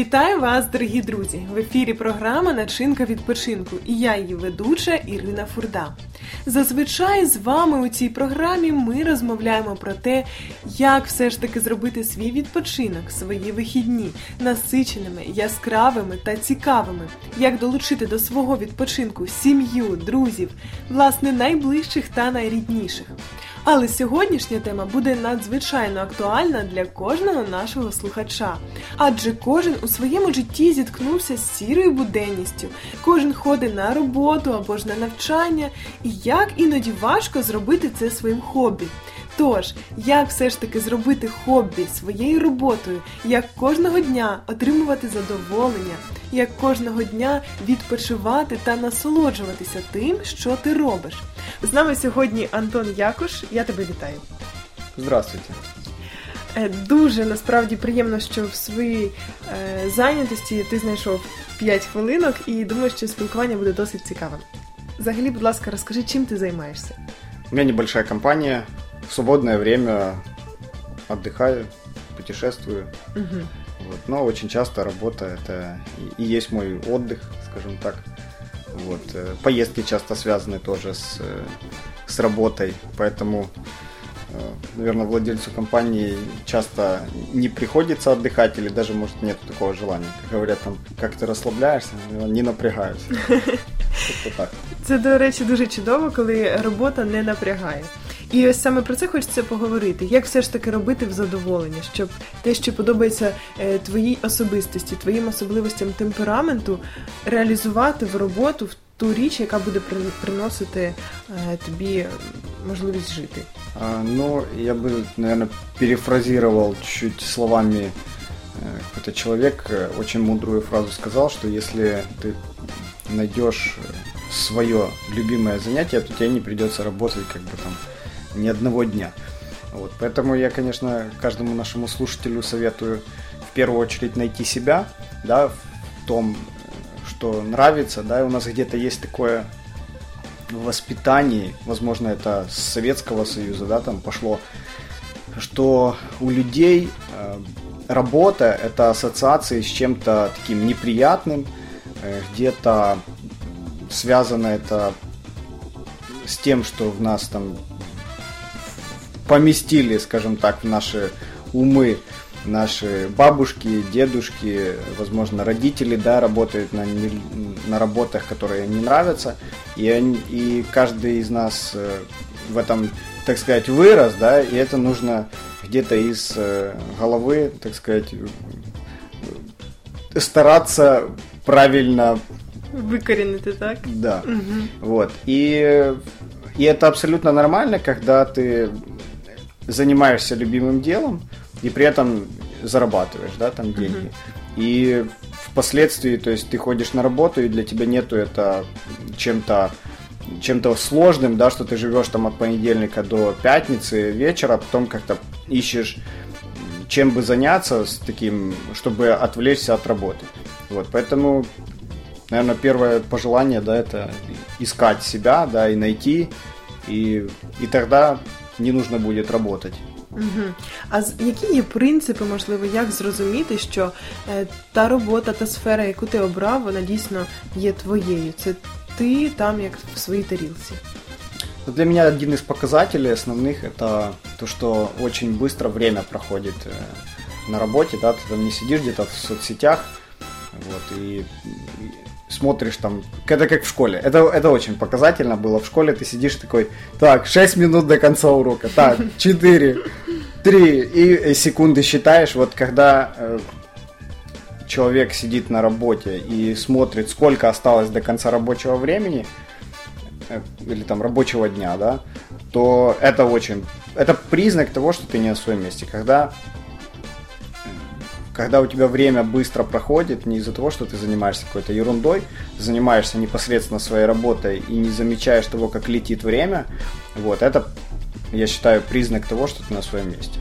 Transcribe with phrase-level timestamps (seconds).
[0.00, 1.46] Вітаю вас, дорогі друзі!
[1.54, 5.96] В ефірі програма Начинка відпочинку і я її ведуча Ірина Фурда.
[6.46, 10.24] Зазвичай з вами у цій програмі ми розмовляємо про те,
[10.76, 17.08] як все ж таки зробити свій відпочинок, свої вихідні насиченими, яскравими та цікавими,
[17.38, 20.50] як долучити до свого відпочинку сім'ю, друзів,
[20.90, 23.06] власне, найближчих та найрідніших.
[23.64, 28.56] Але сьогоднішня тема буде надзвичайно актуальна для кожного нашого слухача,
[28.96, 32.66] адже кожен у своєму житті зіткнувся з сірою буденністю,
[33.04, 35.68] кожен ходить на роботу або ж на навчання,
[36.04, 38.84] і як іноді важко зробити це своїм хобі.
[39.36, 45.94] Тож, як все ж таки зробити хобі своєю роботою, як кожного дня отримувати задоволення,
[46.32, 51.14] як кожного дня відпочивати та насолоджуватися тим, що ти робиш.
[51.62, 53.44] З нами сьогодні Антон Якуш.
[53.50, 54.20] Я тебе вітаю.
[54.96, 55.54] Здравствуйте.
[56.56, 59.10] Е, дуже насправді приємно, що в своїй
[59.52, 61.20] е, зайнятості ти знайшов
[61.58, 64.40] 5 хвилинок і думаю, що спілкування буде досить цікавим.
[64.98, 66.94] Взагалі, будь ласка, розкажи, чим ти займаєшся?
[67.52, 68.66] У меня небольшая компания.
[69.10, 70.14] В свободное время
[71.08, 71.66] отдыхаю,
[72.16, 72.86] путешествую.
[73.16, 73.40] Угу.
[73.88, 73.98] Вот.
[74.06, 75.80] Но очень часто работа это
[76.16, 77.18] и и есть мой отдых,
[77.50, 77.96] скажем так.
[78.86, 79.00] Вот.
[79.14, 81.42] э, Поездки часто связаны тоже с, э,
[82.06, 83.50] с работой, поэтому,
[84.76, 87.00] наверное, владельцу компании часто
[87.32, 90.06] не приходится отдыхать или даже, может, нет такого желания.
[90.22, 93.02] Как говорят, там, как ты расслабляешься, не напрягаюсь.
[93.28, 94.50] Как-то так.
[94.84, 97.82] Це, до речі, дуже чудово, коли робота не напрягає.
[98.31, 100.05] І ось саме про це хочеться поговорити.
[100.05, 102.09] Як все ж таки робити в задоволення, щоб
[102.41, 106.79] те, що подобається е, твоїй особистості, твоїм особливостям темпераменту,
[107.25, 110.79] реалізувати в роботу в ту річ, яка буде при- приносити
[111.51, 112.05] е, тобі
[112.67, 113.41] можливість жити.
[113.81, 115.47] А, Ну, я бы, наверное,
[115.79, 117.89] перефразировал чуть словами э,
[118.89, 122.33] какой-то человек, э, очень мудрую фразу сказал, что если ты
[123.09, 123.77] найдешь
[124.31, 124.85] свое
[125.17, 127.73] любимое занятие, то тебе не придется работать как бы там
[128.34, 129.12] ни одного дня.
[129.72, 133.02] Вот, поэтому я, конечно, каждому нашему слушателю советую
[133.50, 134.88] в первую очередь найти себя,
[135.24, 136.36] да, в том,
[137.08, 139.44] что нравится, да, и у нас где-то есть такое
[140.50, 144.40] в воспитании, возможно, это с Советского Союза, да, там пошло,
[145.38, 147.40] что у людей э,
[147.88, 151.46] работа это ассоциации с чем-то таким неприятным,
[152.02, 152.98] э, где-то
[153.90, 154.92] связано это
[156.26, 157.56] с тем, что в нас там
[159.30, 161.10] поместили, скажем так, в наши
[161.52, 161.96] умы
[162.46, 167.20] наши бабушки, дедушки, возможно, родители, да, работают на, не-
[167.68, 169.36] на работах, которые им не нравятся,
[169.76, 171.98] и, они- и каждый из нас э,
[172.52, 172.90] в этом,
[173.26, 175.28] так сказать, вырос, да, и это нужно
[175.68, 178.14] где-то из э, головы, так сказать,
[180.16, 181.02] стараться
[181.44, 182.18] правильно
[182.90, 183.78] Викорінити, так?
[183.86, 184.22] да.
[184.24, 184.40] Угу.
[184.80, 185.10] Вот.
[185.26, 185.92] И,
[186.58, 188.68] и это абсолютно нормально, когда ты
[189.70, 191.22] занимаешься любимым делом
[191.62, 192.26] и при этом
[192.62, 194.10] зарабатываешь, да, там деньги.
[194.56, 198.64] И впоследствии, то есть ты ходишь на работу, и для тебя нету это
[199.16, 199.70] чем-то
[200.40, 205.18] чем-то сложным, да, что ты живешь там от понедельника до пятницы вечера, а потом как-то
[205.48, 205.96] ищешь
[206.88, 210.26] чем бы заняться с таким, чтобы отвлечься от работы.
[210.68, 211.46] Вот, поэтому
[212.30, 214.10] наверное, первое пожелание, да, это
[214.58, 216.30] искать себя, да, и найти,
[216.86, 217.28] и,
[217.60, 218.18] и тогда
[218.59, 219.73] не нужно будет работать.
[220.11, 220.43] Угу.
[220.89, 223.91] А з- які є принципи, можливо, як зрозуміти, що
[224.35, 228.33] е, та робота, та сфера, яку ти обрав, вона дійсно є твоєю?
[228.43, 228.53] Це
[228.97, 230.73] ти там, як в своїй тарілці.
[231.67, 237.51] Но для меня один из показателей основных это то, что очень быстро время проходит э,
[237.51, 239.85] на работе, да, ты там не сидишь где-то в соцсетях,
[240.53, 241.25] вот, и, и
[242.30, 246.36] смотришь там, это как в школе, это, это очень показательно было, в школе ты сидишь
[246.36, 246.68] такой,
[246.98, 249.78] так, 6 минут до конца урока, так, 4,
[250.42, 253.38] 3, и э, секунды считаешь, вот когда э,
[254.66, 259.26] человек сидит на работе и смотрит, сколько осталось до конца рабочего времени,
[260.28, 262.00] э, или там рабочего дня, да,
[262.52, 265.86] то это очень, это признак того, что ты не на своем месте.
[265.90, 266.32] Когда,
[268.33, 272.21] когда у тебя время быстро проходит, не из-за того, что ты занимаешься какой-то ерундой,
[272.57, 276.65] ты занимаешься непосредственно своей работой и не замечаешь того, как летит время,
[277.15, 277.67] вот, это,
[278.33, 280.39] я считаю, признак того, что ты на своем месте.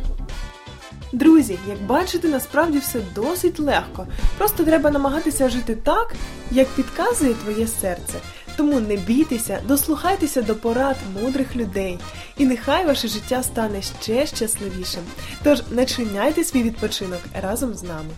[1.13, 4.07] Друзі, як бачите, насправді все досить легко.
[4.39, 6.15] Просто треба намагатися жити так,
[6.51, 8.15] як підказує твоє серце.
[8.59, 11.99] Тому не бійтеся, дослухайтеся до порад мудрих людей,
[12.37, 15.03] і нехай ваше життя стане ще щасливішим.
[15.43, 18.11] Тож начиняйте свій відпочинок разом з нами.